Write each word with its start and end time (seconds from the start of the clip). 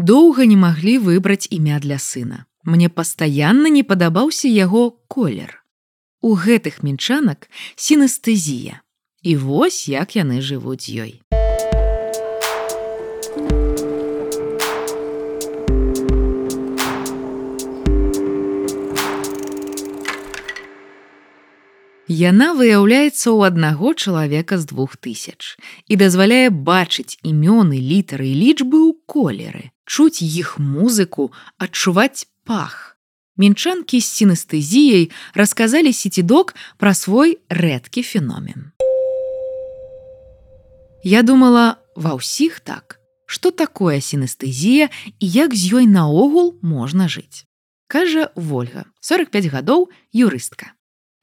Доўга 0.00 0.46
не 0.48 0.56
маглі 0.56 0.96
выбраць 0.96 1.44
імя 1.52 1.78
для 1.78 1.98
сына. 2.00 2.46
Мне 2.64 2.88
пастаянна 2.88 3.68
не 3.68 3.82
падабаўся 3.84 4.48
яго 4.48 4.96
колер. 5.12 5.60
У 6.24 6.32
гэтых 6.40 6.80
мінчанак 6.82 7.50
сінестэзія. 7.76 8.80
І 9.20 9.36
вось 9.36 9.92
як 9.92 10.16
яны 10.16 10.40
жывуць 10.40 10.88
ёй. 10.88 11.20
Яна 22.08 22.56
выяўляецца 22.56 23.28
ў 23.28 23.52
аднаго 23.52 23.92
чалавека 23.92 24.56
з 24.56 24.64
двух 24.72 24.96
тысяч 24.96 25.60
і 25.92 26.00
дазваляе 26.00 26.48
бачыць 26.48 27.20
імёны 27.20 27.76
літары 27.76 28.32
і 28.32 28.38
лічбы 28.40 28.80
ў 28.80 28.96
колеры, 29.04 29.70
чуць 29.90 30.22
іх 30.22 30.62
музыку, 30.62 31.34
адчуваць 31.58 32.30
пах. 32.46 32.94
Мінчанкі 33.34 33.98
з 33.98 34.06
сінестэзіяй 34.06 35.10
расказалі 35.34 35.90
сецідок 35.90 36.54
пра 36.78 36.94
свой 36.94 37.42
рэдкі 37.50 38.06
феномен. 38.06 38.70
Я 41.02 41.26
думала 41.26 41.82
ва 41.96 42.14
ўсіх 42.20 42.60
так, 42.62 43.00
што 43.26 43.50
такое 43.50 43.98
сінестэзія 43.98 44.92
і 45.18 45.26
як 45.26 45.58
з 45.58 45.82
ёй 45.82 45.86
наогул 45.90 46.54
можна 46.62 47.10
жыць. 47.10 47.48
Кажа 47.90 48.30
Вольга, 48.36 48.86
45 49.00 49.50
гадоў 49.50 49.88
юрыстка. 50.14 50.76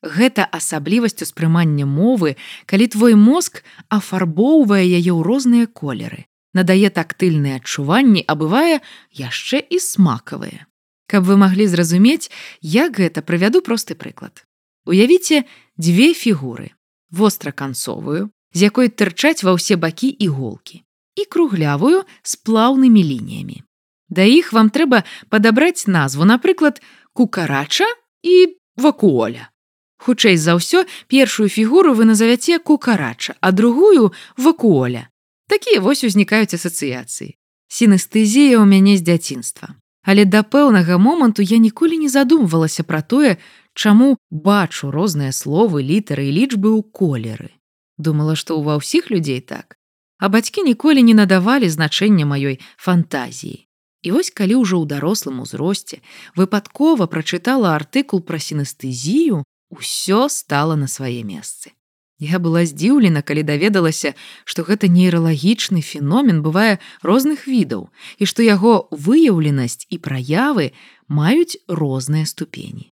Гэта 0.04 0.44
асаблівасць 0.44 1.24
успрымання 1.24 1.88
мовы, 1.88 2.36
калі 2.66 2.86
твой 2.92 3.14
мозг 3.16 3.64
афарбоўвае 3.88 4.84
яе 4.84 5.14
ў 5.16 5.22
розныя 5.24 5.66
колеры, 5.72 6.28
надае 6.54 6.90
тактыльныя 6.90 7.60
адчуванні, 7.60 8.24
а 8.28 8.36
бывае 8.36 8.80
яшчэ 9.12 9.60
і 9.60 9.80
смакавыя. 9.80 10.68
Каб 11.08 11.24
вы 11.24 11.38
маглі 11.40 11.68
зразумець, 11.68 12.32
як 12.62 13.00
гэта 13.00 13.22
правяду 13.22 13.62
просты 13.62 13.96
прыклад. 13.96 14.44
Уявіце 14.86 15.44
дзве 15.80 16.14
фігуры: 16.14 16.76
востраканцовую, 17.12 18.30
з 18.54 18.60
якой 18.68 18.90
тырчаць 18.90 19.44
ва 19.44 19.56
ўсе 19.56 19.76
бакі 19.76 20.12
іголкі 20.12 20.84
і 21.18 21.24
круглявую 21.26 22.04
з 22.24 22.34
плаўнымі 22.46 23.02
лініямі. 23.04 23.64
Да 24.10 24.24
іх 24.24 24.54
вам 24.54 24.70
трэба 24.70 25.04
падабраць 25.30 25.88
назву, 25.88 26.24
напрыклад, 26.24 26.80
кукарача 27.14 27.88
і 28.24 28.56
вакуоля. 28.78 29.50
Хутчэй 29.98 30.38
за 30.38 30.56
ўсё 30.56 30.86
першую 31.10 31.50
фігуру 31.50 31.98
вы 31.98 32.06
назавяце 32.06 32.60
кукарача, 32.62 33.36
а 33.42 33.52
другую 33.52 34.14
вакуоля. 34.38 35.10
Такія 35.48 35.80
вось 35.82 36.04
узнікаюць 36.04 36.54
асацыяцыі. 36.54 37.36
Сінестэзія 37.68 38.60
ў 38.60 38.66
мяне 38.68 38.96
з 39.00 39.04
дзяцінства. 39.08 39.76
Але 40.08 40.24
да 40.24 40.44
пэўнага 40.44 40.96
моманту 41.00 41.44
я 41.44 41.58
ніколі 41.58 42.00
не 42.00 42.10
задумвалася 42.12 42.84
пра 42.84 43.02
тое, 43.02 43.36
чаму 43.74 44.16
бачу 44.32 44.92
розныя 44.92 45.32
словы, 45.32 45.84
літары 45.84 46.28
і 46.28 46.36
лічбы 46.36 46.72
ў 46.72 46.84
колеры. 46.92 47.52
Думала, 47.98 48.36
што 48.36 48.60
ва 48.62 48.80
ўсіх 48.80 49.12
людзей 49.12 49.44
так. 49.44 49.76
А 50.20 50.30
бацькі 50.32 50.64
ніколі 50.64 51.04
не 51.04 51.16
надавалі 51.16 51.68
значэння 51.68 52.28
маёй 52.28 52.60
фантазіі. 52.76 53.68
І 54.04 54.12
вось 54.16 54.32
калі 54.32 54.64
ўжо 54.64 54.80
ў 54.80 54.86
дарослым 54.88 55.44
узросце 55.44 56.00
выпадкова 56.40 57.12
прачытала 57.12 57.76
артыкул 57.76 58.24
пра 58.24 58.40
сінестэзію, 58.40 59.44
Усё 59.70 60.30
стало 60.30 60.76
на 60.76 60.88
свае 60.88 61.24
месцы. 61.24 61.72
Я 62.20 62.40
была 62.42 62.66
здзіўлена, 62.66 63.22
калі 63.22 63.46
даведалася, 63.46 64.18
што 64.44 64.66
гэта 64.66 64.90
нейралагічны 64.90 65.86
феномен 65.86 66.42
бывае 66.42 66.82
розных 67.06 67.46
відаў 67.46 67.94
і 68.18 68.24
што 68.26 68.42
яго 68.42 68.90
выяўленасць 68.90 69.86
і 69.94 70.02
праявы 70.02 70.74
маюць 71.06 71.62
розныя 71.70 72.26
ступені. 72.26 72.90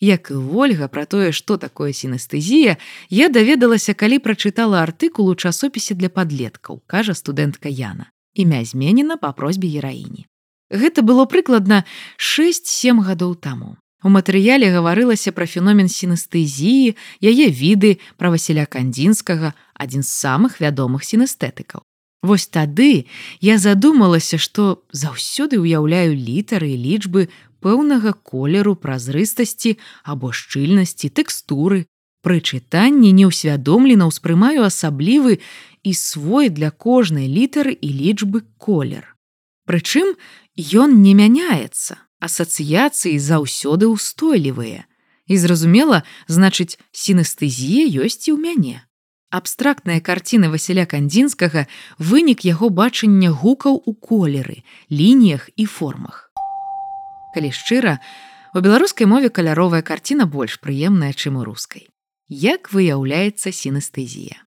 Як 0.00 0.30
і 0.30 0.38
Вольга 0.38 0.86
пра 0.88 1.04
тое, 1.04 1.32
што 1.34 1.58
такое 1.58 1.92
сінестэзія, 1.92 2.78
я 3.10 3.28
даведалася, 3.28 3.92
калі 3.92 4.22
прачытала 4.22 4.86
артыкул 4.86 5.28
у 5.28 5.34
часопісе 5.34 5.98
для 5.98 6.08
падлеткаў, 6.08 6.80
кажа 6.86 7.12
студэнтка 7.12 7.68
Яна. 7.68 8.08
Імя 8.38 8.64
зменена 8.64 9.18
па 9.18 9.34
просьбе 9.34 9.68
гераіні. 9.68 10.30
Гэта 10.70 11.02
было 11.02 11.26
прыкладна 11.26 11.82
6-7 12.16 13.02
гадоў 13.02 13.34
таму. 13.34 13.79
У 14.02 14.08
матэрыяле 14.08 14.72
гаварылася 14.72 15.32
пра 15.36 15.44
феномен 15.44 15.88
сінестэзіі, 15.92 16.96
яе 17.20 17.46
віды 17.52 17.98
пра 18.16 18.32
Васіля 18.32 18.64
кандзінскага, 18.64 19.52
адзін 19.76 20.02
з 20.02 20.10
самых 20.10 20.60
вядомых 20.60 21.04
сінестэтыкаў. 21.04 21.84
Вось 22.22 22.46
тады 22.46 23.06
я 23.40 23.56
задумалася, 23.58 24.36
што 24.36 24.84
заўсёды 24.92 25.60
ўяўляю 25.60 26.16
літары 26.16 26.72
і 26.72 26.80
лічбы 26.80 27.28
пэўнага 27.60 28.12
колеру 28.12 28.76
празрыстасці 28.76 29.76
або 30.04 30.32
шчыльнасці 30.32 31.12
тэкстуры. 31.12 31.84
Пры 32.20 32.40
чытанні 32.40 33.12
неўсвядомлена 33.16 34.08
ўспрымаю 34.08 34.64
асаблівы 34.68 35.40
і 35.84 35.92
свой 35.96 36.52
для 36.52 36.68
кожнай 36.68 37.28
літары 37.28 37.72
і 37.72 37.88
лічбы 37.88 38.44
колер. 38.60 39.16
Прычым 39.64 40.16
ён 40.56 41.00
не 41.00 41.16
мяняецца, 41.16 41.96
асацыяцыі 42.20 43.16
заўсёды 43.18 43.88
ўстойлівыя. 43.90 44.86
І 45.30 45.34
зразумела, 45.38 46.02
значыць, 46.28 46.78
сінестэзія 46.92 47.88
ёсць 48.04 48.28
і 48.28 48.34
ў 48.34 48.38
мяне. 48.38 48.76
Абстрактная 49.30 50.00
карціна 50.00 50.50
Васіля 50.50 50.86
кандзінскага 50.90 51.66
вынік 51.98 52.42
яго 52.44 52.68
бачання 52.68 53.30
гукаў 53.30 53.78
у 53.86 53.92
колеры, 53.94 54.66
лініях 54.90 55.50
і 55.54 55.66
формах. 55.70 56.34
Калі 57.34 57.54
шчыра, 57.54 58.02
у 58.54 58.60
беларускай 58.60 59.06
мове 59.06 59.30
каляровая 59.30 59.82
карціна 59.86 60.26
больш 60.26 60.58
прыемная, 60.58 61.14
чым 61.14 61.38
у 61.38 61.46
рускай. 61.46 61.86
Як 62.26 62.74
выяўляецца 62.74 63.54
сінестэзія? 63.54 64.42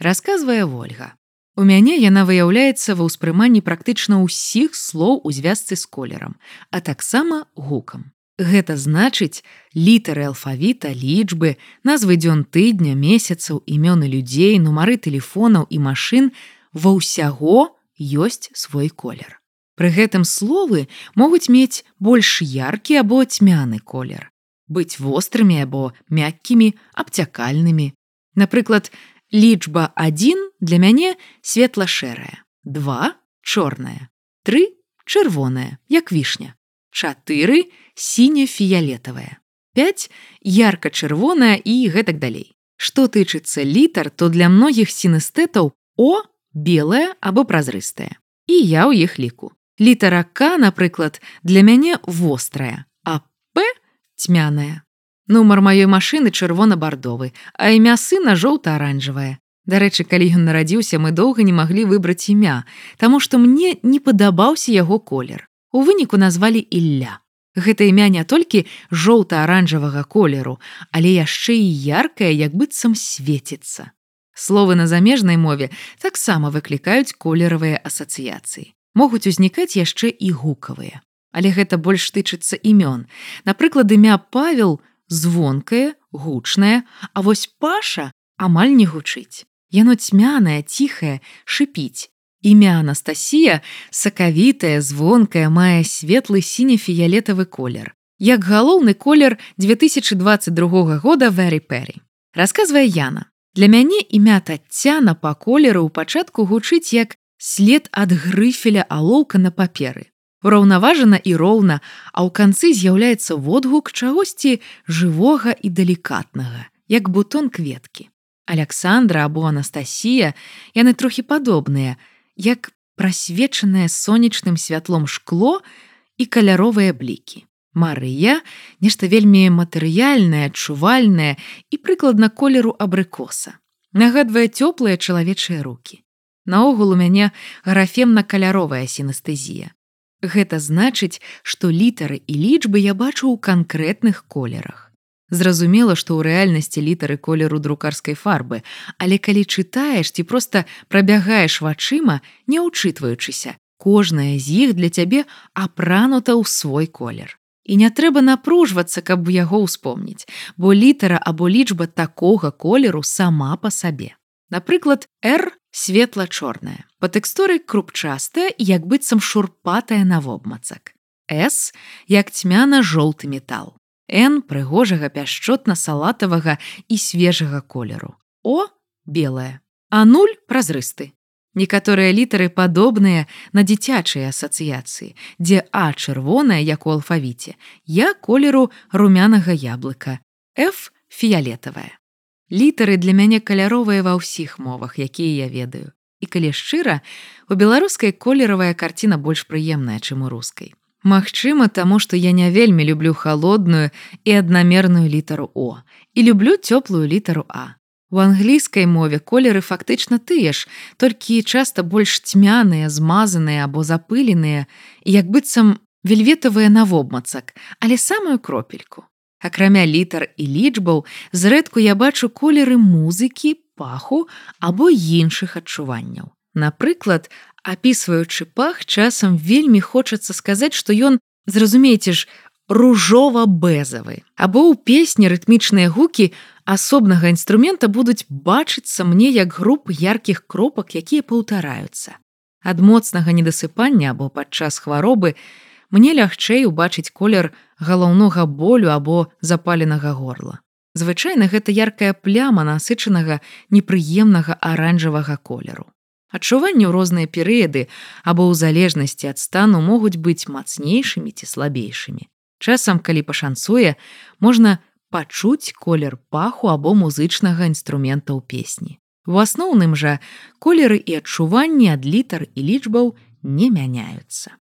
Расказвае 0.00 0.68
Вольга. 0.68 1.16
У 1.60 1.64
мяне 1.68 1.92
яна 2.00 2.22
выяўляецца 2.24 2.94
ва 2.96 3.04
ўспрыманні 3.04 3.60
практычна 3.60 4.16
ўсіх 4.24 4.72
слоў 4.72 5.18
у 5.20 5.28
звязцы 5.28 5.76
з 5.76 5.84
колерам, 5.84 6.40
а 6.72 6.80
таксама 6.80 7.44
гукам. 7.52 8.16
Гэта 8.40 8.80
значыць 8.80 9.44
літары 9.76 10.24
алфавіта, 10.32 10.88
лічбы, 10.88 11.60
назвы 11.84 12.16
дзён 12.16 12.48
тыдня, 12.48 12.96
месяцаў, 12.96 13.60
імёны 13.68 14.08
людзей, 14.08 14.56
нумары 14.56 14.96
тэлефонаў 14.96 15.68
і 15.68 15.82
машын 15.84 16.32
ва 16.72 16.96
ўсяго 16.96 17.76
ёсць 18.00 18.48
свой 18.56 18.88
колер. 18.88 19.36
Пры 19.76 19.92
гэтым 19.92 20.24
словы 20.24 20.88
могуць 21.12 21.52
мець 21.52 21.84
больш 22.00 22.40
яркі 22.40 23.04
або 23.04 23.20
цьмяны 23.28 23.84
колер, 23.84 24.32
быць 24.64 24.96
вострымі 24.96 25.60
або 25.60 25.92
мяккімі, 26.08 26.72
абцякальнымі. 26.96 27.92
Напрыклад, 28.32 28.88
лічба 29.32 29.92
1 29.96 30.50
для 30.60 30.78
мяне 30.78 31.16
светла-шэрая, 31.42 32.44
два 32.64 33.16
чорная, 33.42 34.10
три 34.44 34.76
чырвоная, 35.06 35.78
як 35.88 36.12
вішня, 36.12 36.54
чатыры 36.90 37.70
сіне-фіялетавая, 37.94 39.38
5 39.74 40.10
ярка-чырвоная 40.42 41.56
і 41.62 41.74
гэтак 41.88 42.18
далей. 42.18 42.54
Што 42.76 43.06
тычыцца 43.06 43.62
літар, 43.62 44.10
то 44.10 44.28
для 44.28 44.48
многіх 44.48 44.90
сінестэтаў 44.90 45.72
о 45.96 46.10
белая 46.52 47.14
або 47.20 47.44
празрыстая. 47.44 48.16
І 48.48 48.56
я 48.66 48.88
ў 48.88 49.04
іх 49.04 49.18
ліку. 49.20 49.52
Літара 49.80 50.24
К, 50.24 50.58
напрыклад, 50.58 51.20
для 51.42 51.62
мяне 51.62 51.98
вострая, 52.04 52.84
а 53.04 53.20
П 53.52 53.62
цьмяная. 54.16 54.82
Нумар 55.30 55.62
маёй 55.62 55.86
машыны 55.86 56.34
чырвона-бардовы, 56.34 57.30
а 57.54 57.70
імя 57.70 57.94
сына 57.94 58.34
жоўта-аранжавае. 58.34 59.38
Дарэчы, 59.70 60.02
калі 60.02 60.26
ён 60.34 60.42
нарадзіўся, 60.50 60.98
мы 60.98 61.14
доўга 61.14 61.46
не 61.46 61.54
маглі 61.54 61.86
выбраць 61.86 62.26
імя, 62.26 62.66
таму 62.98 63.22
што 63.22 63.38
мне 63.38 63.78
не 63.86 64.02
падабаўся 64.02 64.74
яго 64.74 64.98
колер. 64.98 65.46
У 65.70 65.86
выніку 65.86 66.18
назвалі 66.18 66.58
Ілля. 66.58 67.22
Гэта 67.54 67.86
імя 67.86 68.10
не 68.10 68.26
толькі 68.26 68.66
жоўта-аранжавага 68.90 70.02
колеру, 70.02 70.58
але 70.90 71.14
яшчэ 71.14 71.54
і 71.54 71.70
яркае, 71.86 72.34
як 72.34 72.58
быццам 72.58 72.98
свеціцца. 72.98 73.94
Словы 74.34 74.74
на 74.74 74.90
замежнай 74.90 75.38
мове 75.38 75.70
таксама 76.02 76.50
выклікаюць 76.50 77.14
колеравыя 77.14 77.78
асацыяцыі. 77.78 78.74
Могуць 78.98 79.30
узнікаць 79.30 79.78
яшчэ 79.78 80.10
і 80.10 80.34
гукавыя. 80.34 81.06
Але 81.30 81.54
гэта 81.54 81.78
больш 81.78 82.10
тычыцца 82.10 82.58
імён. 82.58 83.06
Напрыклад, 83.46 83.86
імя 83.94 84.18
Павел, 84.18 84.80
звонкае, 85.10 85.94
гучнае, 86.12 86.82
а 87.12 87.22
вось 87.22 87.50
паша 87.58 88.12
амаль 88.38 88.72
не 88.72 88.86
гучыць. 88.86 89.44
Яно 89.70 89.94
цьмянае, 89.94 90.62
ціхае, 90.62 91.20
шыпіць. 91.44 92.08
Імя 92.42 92.80
Анастасія 92.80 93.60
сакавітая, 93.90 94.80
звонкая, 94.80 95.50
мае 95.50 95.84
светлы 95.84 96.40
сіне-фіялетавы 96.40 97.44
колер. 97.44 97.92
Як 98.18 98.44
галоўны 98.44 98.94
колер 98.94 99.36
2022 99.58 100.98
года 101.04 101.28
Вэрі 101.28 101.60
Пэрі. 101.60 102.00
Расказвае 102.34 102.86
Яна. 102.86 103.28
Для 103.54 103.66
мяне 103.68 104.00
імя 104.08 104.40
Тацяна 104.40 105.14
па 105.14 105.34
колеру 105.34 105.84
ў 105.84 105.90
пачатку 105.90 106.46
гучыць 106.48 106.94
як 106.96 107.18
след 107.36 107.90
ад 107.92 108.12
грыфеля 108.12 108.86
алоўка 108.88 109.38
на 109.38 109.50
паперы. 109.50 110.08
Ураўнаважана 110.42 111.20
і 111.20 111.36
роўна, 111.36 111.80
а 112.12 112.24
ў 112.24 112.30
канцы 112.32 112.72
з'яўляецца 112.72 113.36
водгук 113.36 113.92
чагосьці 113.92 114.60
жывога 114.88 115.52
і 115.52 115.68
далікатнага, 115.68 116.72
як 116.88 117.08
бутон 117.12 117.52
кветкі. 117.52 118.08
Александра 118.50 119.28
або 119.28 119.44
Анастасія 119.46 120.34
яны 120.74 120.96
трохі 120.96 121.22
падобныя, 121.22 122.00
як 122.36 122.72
прасвечанае 122.96 123.88
сонечным 123.88 124.56
святлом 124.56 125.06
шкло 125.06 125.60
і 126.16 126.24
каляровыя 126.26 126.96
блікі. 126.96 127.44
Марыя 127.72 128.40
нешта 128.82 129.06
вельмі 129.06 129.46
матэрыяльнае, 129.54 130.50
адчувальнае 130.50 131.38
і 131.70 131.76
прыкладна 131.78 132.28
колеру 132.28 132.74
абрыкоса. 132.74 133.60
Нагадвае 133.92 134.48
цёплыя 134.50 134.96
чалавечыя 134.96 135.62
руки. 135.62 136.02
Наогул 136.46 136.90
у 136.90 136.96
мяне 136.98 137.30
графемна-каляровая 137.64 138.86
сінестэзія. 138.90 139.70
Гэта 140.22 140.60
значыць, 140.60 141.20
што 141.42 141.72
літары 141.72 142.20
і 142.26 142.34
лічбы 142.36 142.76
я 142.80 142.92
бачу 142.94 143.32
ў 143.32 143.40
канкрэтных 143.40 144.28
колерах. 144.28 144.92
Зразумела, 145.30 145.94
што 145.94 146.18
ў 146.18 146.26
рэальнасці 146.26 146.82
літары 146.82 147.16
колеру 147.16 147.62
друкарскай 147.62 148.18
фарбы, 148.18 148.62
але 148.98 149.16
калі 149.16 149.46
чытаеш 149.46 150.10
ці 150.12 150.26
проста 150.26 150.66
прабягаеш 150.92 151.62
вачыма, 151.62 152.20
не 152.50 152.60
ўчытваючыся, 152.60 153.56
кожная 153.78 154.36
з 154.36 154.68
іх 154.68 154.74
для 154.74 154.90
цябе 154.90 155.24
апранута 155.54 156.36
ў 156.36 156.44
свой 156.44 156.90
колер. 156.90 157.38
І 157.64 157.78
не 157.80 157.88
трэба 157.88 158.20
напружвацца, 158.20 159.00
каб 159.00 159.30
яго 159.30 159.64
ўспомніць, 159.64 160.26
бо 160.60 160.74
літара 160.74 161.16
або 161.16 161.48
лічба 161.48 161.86
такога 161.86 162.50
колеру 162.50 163.06
сама 163.06 163.56
па 163.56 163.70
сабе. 163.70 164.19
Напрыклад, 164.50 165.06
R 165.22 165.52
светла-чорная, 165.70 166.84
па 166.98 167.06
тэксторы 167.06 167.60
крупчастая, 167.62 168.50
як 168.58 168.86
быццам 168.86 169.20
шурпатая 169.22 170.04
навобмацак. 170.04 170.94
S 171.30 171.72
як 172.10 172.34
цьмяна-жоўты 172.34 173.30
метал. 173.30 173.78
Н 174.10 174.42
прыгожага 174.42 175.06
пяшчотна-салатавага 175.14 176.58
і 176.90 176.98
свежага 176.98 177.62
колеру. 177.62 178.18
О 178.42 178.66
белая, 179.06 179.62
а 179.88 180.04
нуль 180.04 180.34
празрысты. 180.50 181.14
Некаторыя 181.54 182.10
літары 182.10 182.50
падобныя 182.50 183.26
на 183.54 183.62
дзіцячыя 183.62 184.34
асацыяцыі, 184.34 185.14
дзе 185.38 185.66
А 185.70 185.94
чырвоная, 185.94 186.58
як 186.58 186.86
у 186.86 186.94
алфавіце, 186.98 187.54
я 187.86 188.14
колеру 188.14 188.70
румянага 188.90 189.54
яблыка, 189.54 190.18
F 190.58 190.90
фіялетавая. 191.06 191.99
Літары 192.50 192.96
для 192.98 193.14
мяне 193.14 193.38
каляровыя 193.38 194.02
ва 194.02 194.18
ўсіх 194.18 194.58
мовах, 194.58 194.98
якія 194.98 195.46
я 195.46 195.48
ведаю. 195.48 195.94
І 196.20 196.26
калі 196.26 196.50
шчыра, 196.52 197.00
у 197.48 197.54
беларускай 197.54 198.12
колеравая 198.12 198.74
карціна 198.74 199.16
больш 199.16 199.46
прыемная, 199.46 200.02
чым 200.02 200.26
у 200.26 200.28
рускай. 200.28 200.74
Магчыма, 201.02 201.68
таму 201.68 201.98
што 201.98 202.16
я 202.16 202.32
не 202.32 202.50
вельмі 202.50 202.84
люблю 202.84 203.14
халодную 203.14 203.90
і 204.24 204.30
аднамерную 204.32 205.08
літару 205.08 205.50
О 205.54 205.80
і 206.14 206.22
люблю 206.22 206.58
цёплую 206.60 207.06
літару 207.06 207.46
А. 207.48 207.80
У 208.10 208.18
англійскай 208.18 208.86
мове 208.86 209.18
колеры 209.18 209.62
фактычна 209.62 210.18
тыя 210.18 210.52
ж, 210.52 210.66
толькі 210.98 211.42
часта 211.46 211.82
больш 211.86 212.20
цьмяныя, 212.20 212.90
змазаныя 212.90 213.64
або 213.64 213.86
запыленыя, 213.86 214.66
як 215.06 215.30
быццам 215.30 215.78
вельветавыя 216.02 216.68
навобмацак, 216.68 217.54
але 217.78 217.96
самую 217.96 218.42
кропельку. 218.42 219.06
Акрамя 219.40 219.86
літар 219.86 220.28
і 220.36 220.44
лічбаў, 220.46 221.04
зрэдку 221.32 221.80
я 221.80 221.96
бачу 221.96 222.28
колеры 222.28 222.76
музыкі, 222.76 223.56
паху 223.74 224.28
або 224.60 224.92
іншых 224.92 225.56
адчуванняў. 225.56 226.36
Напрыклад, 226.54 227.30
апісваючы 227.64 228.44
пах 228.44 228.84
часам 228.84 229.40
вельмі 229.40 229.80
хочацца 229.80 230.36
сказаць, 230.36 230.76
што 230.76 230.92
ён 230.92 231.18
зразумееце 231.46 232.12
ж 232.12 232.28
ружова-бэзавы 232.70 234.22
або 234.36 234.60
ў 234.70 234.78
песні 234.78 235.26
рытмічныя 235.32 235.90
гукі 235.90 236.30
асобнага 236.68 237.32
інструмента 237.32 237.90
будуць 237.90 238.28
бачыцца 238.28 239.02
мне 239.08 239.32
як 239.34 239.56
груп 239.58 239.90
яркіх 239.90 240.46
кропак, 240.46 240.94
якія 240.94 241.26
паўтараюцца. 241.26 242.20
Ад 242.62 242.78
моцнага 242.78 243.32
недасыпання 243.32 244.12
або 244.14 244.28
падчас 244.28 244.78
хваробы 244.78 245.34
мне 245.90 246.14
лягчэй 246.14 246.68
убачыць 246.70 247.10
колер 247.10 247.50
галаўнога 247.80 248.46
болю 248.46 248.92
або 248.92 249.28
запаленага 249.40 250.12
горла. 250.12 250.60
Звычайна 250.94 251.46
гэта 251.46 251.72
яркая 251.72 252.12
пляма 252.12 252.64
насычанага 252.64 253.40
непрыемнага 253.70 254.58
аранжавага 254.60 255.36
колеру. 255.36 255.86
Адчуванні 256.30 256.86
ў 256.86 256.94
розныя 256.94 257.26
перыяды 257.26 257.86
або 258.22 258.46
ў 258.46 258.54
залежнасці 258.54 259.30
ад 259.30 259.38
стану 259.38 259.82
могуць 259.82 260.18
быць 260.18 260.46
мацнейшымі 260.46 261.34
ці 261.34 261.46
слабейшымі. 261.46 262.30
Часам, 262.60 263.00
калі 263.00 263.22
пашанцуе, 263.26 263.96
можна 264.38 264.78
пачуць 265.10 265.74
колер 265.74 266.18
паху 266.30 266.70
або 266.70 266.94
музычнага 266.94 267.66
інструмента 267.66 268.34
ў 268.34 268.42
песні. 268.46 269.02
У 269.26 269.38
асноўным 269.42 269.98
жа 269.98 270.18
колеры 270.58 270.98
і 270.98 271.22
адчуванні 271.22 271.90
ад 271.94 272.06
літар 272.06 272.46
і 272.54 272.60
лічбаў 272.62 273.14
не 273.42 273.70
мяняюцца. 273.70 274.54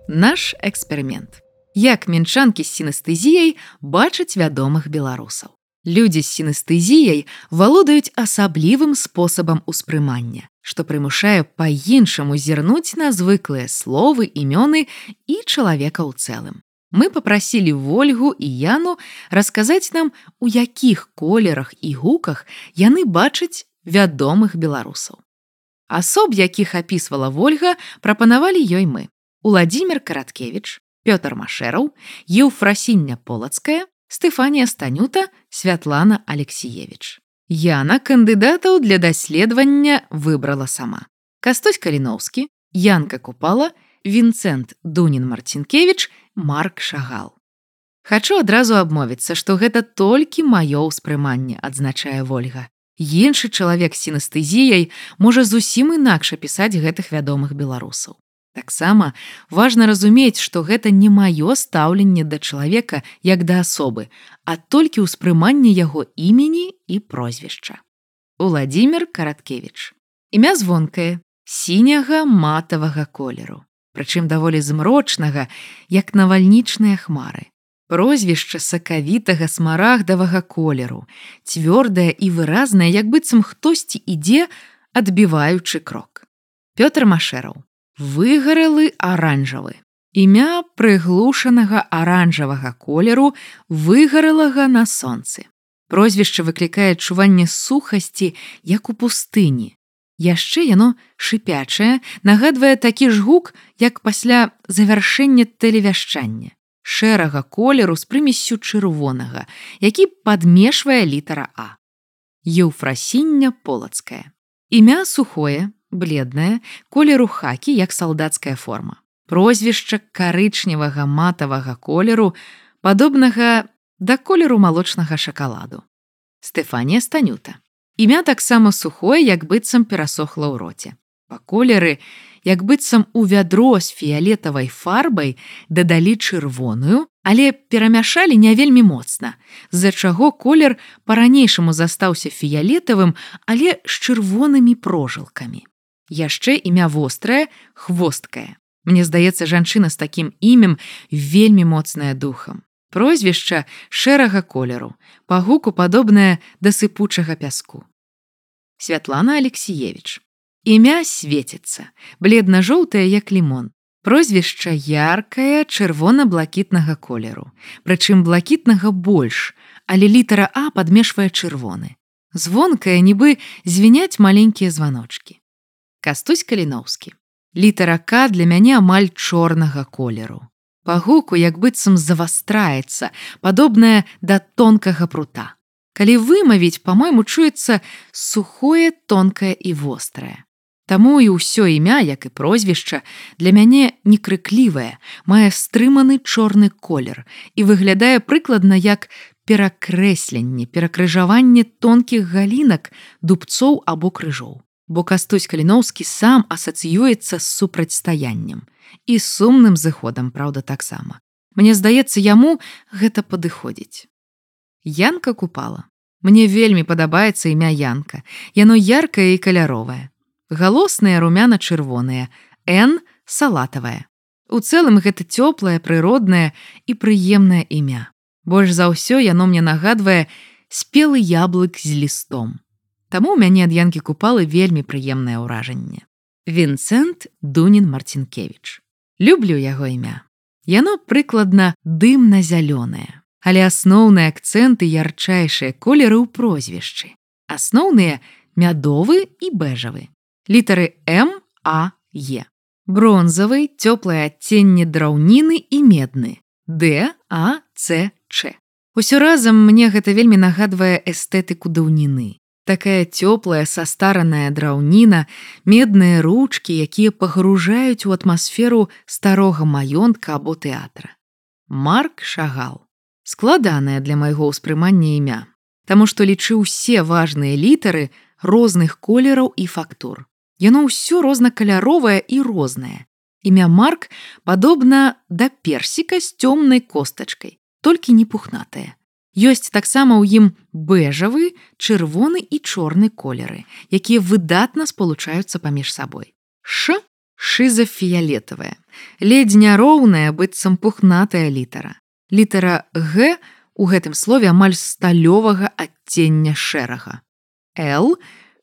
Наш 0.09 0.54
эксперымент. 0.62 1.42
Як 1.75 2.09
мінчанкі 2.09 2.64
з 2.64 2.70
сінестэзіяй 2.70 3.56
бачаць 3.80 4.37
вядомых 4.37 4.90
беларусаў. 4.90 5.54
Людзі 5.87 6.23
з 6.23 6.28
сінестэзіяй 6.28 7.26
валодаюць 7.50 8.11
асаблівым 8.16 8.94
спосабам 8.94 9.62
успрымання. 9.66 10.50
што 10.61 10.85
прымушае 10.85 11.44
па-іншаму 11.56 12.37
зірнуць 12.37 12.97
на 13.00 13.11
звыклыя 13.16 13.68
словы, 13.68 14.28
імёны 14.28 14.87
і 15.26 15.37
чалавека 15.47 16.04
ў 16.04 16.12
цэлым. 16.14 16.61
Мы 16.92 17.09
попрасілі 17.09 17.73
ольгу 17.73 18.35
і 18.35 18.49
яну 18.50 18.99
расказаць 19.30 19.94
нам, 19.94 20.12
у 20.38 20.50
якіх 20.50 21.09
колерах 21.14 21.73
і 21.80 21.94
гуках 21.94 22.47
яны 22.75 23.06
бачаць 23.06 23.66
вядомых 23.87 24.56
беларусаў. 24.56 25.23
Асоб, 25.90 26.35
якіх 26.38 26.78
апісвала 26.78 27.35
ольга, 27.35 27.75
прапанавалі 28.00 28.62
ёй 28.62 28.87
мы. 28.87 29.11
Уладзімир 29.42 29.99
Караткевич, 29.99 30.78
Пётр 31.02 31.35
Машэраў, 31.35 31.90
Еўфрасіння 32.30 33.18
полацкая, 33.18 33.90
Стэфанія 34.06 34.70
Станюта, 34.70 35.26
Святлана 35.50 36.23
Алексеевич. 36.30 37.18
Яна 37.50 37.99
кандыдатаў 37.99 38.78
для 38.78 39.02
даследавання 39.02 40.06
выбрала 40.11 40.70
сама. 40.70 41.11
Кастусь 41.42 41.82
Каліноўскі, 41.82 42.47
Янка 42.73 43.18
Купала, 43.18 43.75
Вінцэнт 44.06 44.78
Дунін 44.85 45.26
Марцінкевич, 45.26 46.11
Марк 46.37 46.78
Шагал. 46.80 47.35
Хачу 48.06 48.38
адразу 48.38 48.78
абмовіцца, 48.78 49.35
што 49.35 49.59
гэта 49.59 49.82
толькі 49.82 50.47
маё 50.47 50.87
ўспрыманне, 50.87 51.59
адзначае 51.59 52.23
Вольга. 52.23 52.70
Іншы 53.00 53.49
чалавек 53.49 53.97
з 53.97 54.12
сінестэзіяй 54.12 54.90
можа 55.16 55.45
зусім 55.49 55.97
інакш 55.97 56.37
апісаць 56.37 56.76
гэтых 56.76 57.09
вядомых 57.16 57.57
беларусаў. 57.57 58.21
Таксама 58.52 59.14
важна 59.49 59.87
разумець, 59.87 60.37
што 60.37 60.61
гэта 60.61 60.90
не 60.92 61.09
маё 61.09 61.57
стаўленне 61.57 62.25
да 62.28 62.37
чалавека 62.37 63.00
як 63.23 63.45
да 63.49 63.64
асобы, 63.64 64.12
а 64.45 64.61
толькі 64.61 65.07
ўспрыманне 65.09 65.73
яго 65.73 66.04
імені 66.12 66.76
і 66.87 67.00
прозвішча. 67.00 67.80
Уладзімир 68.37 69.07
Караткевич. 69.09 69.95
Імя 70.30 70.57
звонкае, 70.57 71.25
сіняга 71.49 72.25
матавага 72.28 73.07
колеру, 73.07 73.64
прычым 73.97 74.28
даволі 74.28 74.61
змрочнага, 74.61 75.49
як 75.88 76.12
навальнічныя 76.12 77.00
хмары. 77.00 77.49
Прозвішча 77.90 78.61
сакавітага 78.62 79.49
смарагдавага 79.50 80.40
колеру, 80.47 81.06
цвёрдае 81.42 82.14
і 82.14 82.30
выразнае, 82.30 82.87
як 82.87 83.11
быццам 83.11 83.42
хтосьці 83.42 83.99
ідзе, 84.06 84.47
адбіваючы 84.94 85.82
крок. 85.82 86.23
Пётр 86.78 87.02
Машэраў 87.11 87.66
выгарэлы 87.99 88.94
аранжавы. 88.97 89.75
Імя 90.14 90.62
прыглушанага 90.78 91.82
аранжавага 91.90 92.73
колеру 92.78 93.35
выгарэлага 93.68 94.70
на 94.70 94.87
сонцы. 94.87 95.50
Прозвішча 95.90 96.47
выклікае 96.47 96.94
адчуванне 96.94 97.50
сухасці, 97.50 98.35
як 98.62 98.87
у 98.90 98.94
пустыні. 98.94 99.75
Яшчэ 100.23 100.62
яно 100.62 100.94
шыпячае, 101.18 101.99
нагадвае 102.23 102.76
такі 102.76 103.11
ж 103.11 103.18
гук, 103.18 103.54
як 103.82 103.99
пасля 104.00 104.54
завяршэння 104.70 105.50
тэлевяшчання, 105.59 106.54
шэрага 106.82 107.42
колеру 107.42 107.96
з 107.96 108.04
прымессю 108.04 108.58
чырвонага, 108.58 109.46
які 109.80 110.06
падмешвае 110.25 111.04
літара 111.06 111.49
А. 111.56 111.76
Еўфрасіння 112.44 113.52
полацкае. 113.52 114.32
Імя 114.70 115.04
сухое, 115.04 115.70
бледная, 115.90 116.60
колеру 116.88 117.26
хакі 117.26 117.75
як 117.75 117.92
салдацкая 117.92 118.56
форма. 118.56 119.02
Прозвішча 119.26 120.00
карычневага 120.12 121.06
матавага 121.06 121.76
колеру, 121.76 122.34
падобнага 122.80 123.68
да 123.99 124.16
колеру 124.16 124.58
малочнага 124.58 125.16
шакаладу. 125.16 125.82
Стэфанія 126.40 127.00
станюта. 127.00 127.60
Імя 127.96 128.22
таксама 128.22 128.72
сухое, 128.72 129.20
як 129.20 129.44
быццам 129.44 129.84
перасохла 129.84 130.49
ў 130.49 130.56
роце. 130.56 130.90
Па 131.30 131.38
колеры, 131.38 132.02
як 132.42 132.66
быццам 132.66 133.06
у 133.14 133.22
вядро 133.22 133.78
з 133.78 133.94
фіялетавай 133.94 134.66
фарбай 134.66 135.37
дадалі 135.70 136.18
чырвоную, 136.18 137.06
але 137.22 137.52
перамяшалі 137.52 138.34
не 138.34 138.58
вельмі 138.58 138.82
моцна, 138.82 139.38
з-за 139.70 139.94
чаго 139.94 140.34
колер 140.34 140.75
па-ранейшаму 141.06 141.72
застаўся 141.72 142.34
фіялетавым, 142.34 143.14
але 143.46 143.78
з 143.87 143.94
чырвонымі 144.10 144.75
прожылкамі 144.75 145.70
яшчэ 146.10 146.58
імя 146.58 146.90
вострае 146.90 147.46
хвосткае 147.75 148.58
Мне 148.84 149.04
здаецца 149.04 149.46
жанчына 149.46 149.90
з 149.92 149.96
такім 149.96 150.32
імем 150.40 150.78
вельмі 151.12 151.64
моцная 151.68 152.14
духам. 152.14 152.64
Прозвішча 152.90 153.68
шэрага 153.88 154.40
колеру 154.42 154.96
па 155.28 155.38
гуку 155.44 155.70
падобнае 155.70 156.40
да 156.60 156.72
сыпучага 156.72 157.37
пяску. 157.37 157.84
Святлана 158.80 159.37
алексеевич 159.37 160.25
імя 160.64 161.04
светіцца 161.04 161.90
бледна-жоўтае 162.20 163.06
як 163.08 163.32
лімон 163.32 163.70
прозвішча 164.02 164.70
яркае 164.70 165.64
чырвона-блакітнага 165.64 166.96
колеру 166.96 167.50
прычым 167.84 168.24
блакітнага 168.24 168.90
больш 168.90 169.54
але 169.86 170.08
літара 170.08 170.48
а 170.54 170.70
падмешвае 170.70 171.28
чырвоны 171.28 171.96
звонкая 172.32 173.00
нібы 173.00 173.36
звіняць 173.64 174.18
маленькія 174.18 174.70
званочки 174.70 175.40
Кастусь 176.00 176.42
каліноўскі. 176.42 177.12
Літарака 177.56 178.28
для 178.28 178.46
мяне 178.48 178.76
амаль 178.78 179.12
чорнага 179.12 179.84
колеру. 179.84 180.48
Па 180.80 180.96
гуку 180.96 181.36
як 181.36 181.60
быццам 181.60 182.00
завастраецца, 182.00 183.12
падобнае 183.44 184.08
да 184.24 184.40
тонкага 184.40 185.04
прута. 185.12 185.60
Калі 185.92 186.16
вымавіць, 186.24 186.80
па-мойму, 186.80 187.24
чуецца 187.28 187.84
сухое, 188.12 188.96
тонкае 189.04 189.52
і 189.52 189.74
вострае. 189.76 190.48
Таму 190.90 191.20
і 191.23 191.28
ўсё 191.38 191.70
імя, 191.70 192.00
як 192.02 192.26
і 192.26 192.35
прозвішча, 192.35 193.02
для 193.38 193.54
мяне 193.54 193.94
некрыклівае, 194.02 194.99
мае 195.23 195.50
стрыманы 195.54 196.18
чорны 196.18 196.70
колер 196.70 197.23
і 197.54 197.62
выглядае 197.68 198.18
прыкладна 198.18 198.75
як 198.75 199.06
перакрэсленне, 199.47 200.66
перакрыжаванне 200.66 201.62
тонкіх 201.78 202.26
галінак, 202.35 202.90
дубцоў 203.23 203.87
або 203.87 204.11
крыжоў 204.11 204.66
бо 204.90 205.04
кастусь 205.06 205.47
каліноўскі 205.47 206.02
сам 206.02 206.42
асацыюецца 206.50 207.38
з 207.38 207.47
супрацьстаяннем 207.47 208.66
і 209.06 209.18
сумным 209.23 209.78
зыходам 209.78 210.35
праўда 210.35 210.66
таксама. 210.66 211.23
Мне 211.54 211.78
здаецца 211.78 212.18
яму 212.18 212.59
гэта 212.90 213.23
падыходзіць. 213.23 214.11
Янка 214.82 215.32
купала. 215.32 215.87
Мне 216.26 216.50
вельмі 216.50 216.82
падабаецца 216.82 217.54
імя 217.54 217.70
янка. 217.70 218.26
Яно 218.59 218.75
яркае 218.75 219.30
і 219.35 219.38
каляровае. 219.38 220.09
Галосныя 220.50 221.21
румяна-чырвоныя, 221.23 222.28
Н 222.66 223.00
салатавая. 223.25 224.07
У 224.50 224.59
цэлым 224.59 224.99
гэта 224.99 225.23
цёплае, 225.23 225.78
прыроднае 225.78 226.50
і 226.90 226.92
прыемнае 226.99 227.62
імя. 227.71 228.11
Больш 228.42 228.75
за 228.75 228.90
ўсё 228.90 229.23
яно 229.23 229.47
мне 229.47 229.62
нагадвае 229.62 230.26
спелы 230.66 231.23
яблык 231.23 231.78
з 231.78 231.95
лістом. 231.95 232.59
Таму 233.11 233.35
ў 233.35 233.47
мяне 233.47 233.62
ад 233.66 233.73
янкі 233.75 234.02
купалы 234.02 234.42
вельмі 234.47 234.83
прыемнае 234.83 235.38
ўражанне. 235.38 236.02
Вінцэнт 236.50 237.30
Дунін 237.42 237.87
Марцінкевич. 237.87 238.83
Люблю 239.23 239.54
яго 239.54 239.87
імя. 239.87 240.26
Яно 240.66 240.99
прыкладна 240.99 241.75
дымна-зялёнае, 241.87 243.23
але 243.47 243.61
асноўныя 243.66 244.35
акцэнты 244.35 244.83
ярчайшыя 244.83 245.78
колеры 245.78 246.19
ў 246.19 246.26
прозвішчы. 246.26 247.14
Асноўныя 247.47 248.19
мядовы 248.59 249.30
і 249.38 249.54
бэжавы. 249.54 250.11
Літары 250.50 250.99
М 251.07 251.30
А 251.64 251.92
Е. 252.12 252.45
Бронзавы, 252.87 253.71
цёплае 253.78 254.26
адценне 254.26 254.85
драўніны 254.85 255.62
і 255.71 255.78
медны. 255.87 256.42
Д 256.66 257.14
А 257.30 257.62
Ц 257.75 258.11
Ч. 258.28 258.59
Усё 258.99 259.23
разам 259.23 259.54
мне 259.62 259.88
гэта 259.95 260.11
вельмі 260.11 260.37
нагадвае 260.37 260.99
эстэтыку 261.07 261.71
даўніны 261.71 262.40
такая 262.71 263.04
цёплая 263.04 263.64
састараная 263.66 264.50
драўніна, 264.54 265.26
медныя 265.66 266.23
ручкі, 266.23 266.71
якія 266.87 267.11
пагружаюць 267.11 268.07
у 268.07 268.14
атмасферу 268.14 268.87
старога 269.07 269.66
маёнтка 269.66 270.38
або 270.38 270.54
тэатра. 270.54 271.19
Марк 271.66 272.23
шагал. 272.23 272.87
Складанае 273.26 273.99
для 273.99 274.14
майго 274.14 274.47
ўспрымання 274.54 275.19
імя, 275.19 275.40
Таму 275.90 276.07
што 276.07 276.23
лічы 276.23 276.54
ўсе 276.54 277.02
важныя 277.02 277.59
літары 277.59 278.14
розных 278.47 279.02
колераў 279.02 279.50
і 279.59 279.66
фактур. 279.66 280.29
Яно 280.60 280.84
ўсё 280.86 281.24
рознакаляровае 281.24 282.20
і 282.20 282.44
рознае. 282.44 283.08
Імя 283.42 283.68
Марк 283.68 284.12
падобна 284.44 285.16
да 285.32 285.48
персіка 285.48 286.20
з 286.20 286.36
цёмнай 286.36 286.84
костачкай, 286.84 287.56
толькі 287.80 288.12
не 288.12 288.28
пухнатае. 288.28 289.00
Ёсць 289.32 289.72
таксама 289.72 290.20
ў 290.20 290.28
ім 290.28 290.46
бэжавы, 290.76 291.56
чырвоны 291.80 292.44
і 292.44 292.60
чорны 292.60 293.08
колеры, 293.08 293.64
якія 293.88 294.20
выдатна 294.20 294.84
спалучаюцца 294.84 295.62
паміж 295.64 295.88
сабой. 295.94 296.36
Ш 296.60 297.00
шызафіялетавая, 297.40 298.76
ледзь 299.24 299.56
няроўная 299.56 300.28
быццам 300.36 300.76
пухнатая 300.76 301.48
літара. 301.48 301.96
Літара 302.28 302.84
Г 302.92 303.40
у 303.80 303.88
гэтым 303.88 304.12
слове 304.12 304.52
амаль 304.52 304.76
сталёвага 304.76 305.72
адцення 305.72 306.52
шэрага. 306.52 307.24
Л 307.80 308.20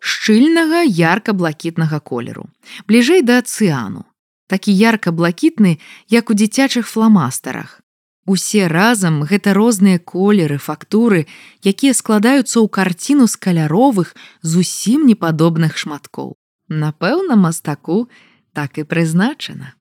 шчыльнага 0.08 0.84
ярка-блакітнага 0.88 2.00
колеру, 2.00 2.48
бліжэй 2.88 3.22
да 3.28 3.42
цыану. 3.44 4.08
Такі 4.48 4.72
ярка-блакітны, 4.72 5.78
як 6.08 6.32
у 6.32 6.34
дзіцячых 6.34 6.88
фламастарах. 6.88 7.84
Усе 8.28 8.68
разам 8.68 9.24
гэта 9.24 9.56
розныя 9.56 10.00
колеры, 10.00 10.58
фактуры, 10.60 11.28
якія 11.64 11.96
складаюцца 11.96 12.60
ў 12.60 12.68
карціну 12.68 13.28
з 13.28 13.40
каляровых 13.40 14.16
зусім 14.44 15.08
непадобных 15.08 15.80
шматкоў. 15.80 16.36
Напэўна, 16.68 17.40
мастаку 17.40 18.12
так 18.52 18.76
і 18.82 18.84
прызначана. 18.84 19.77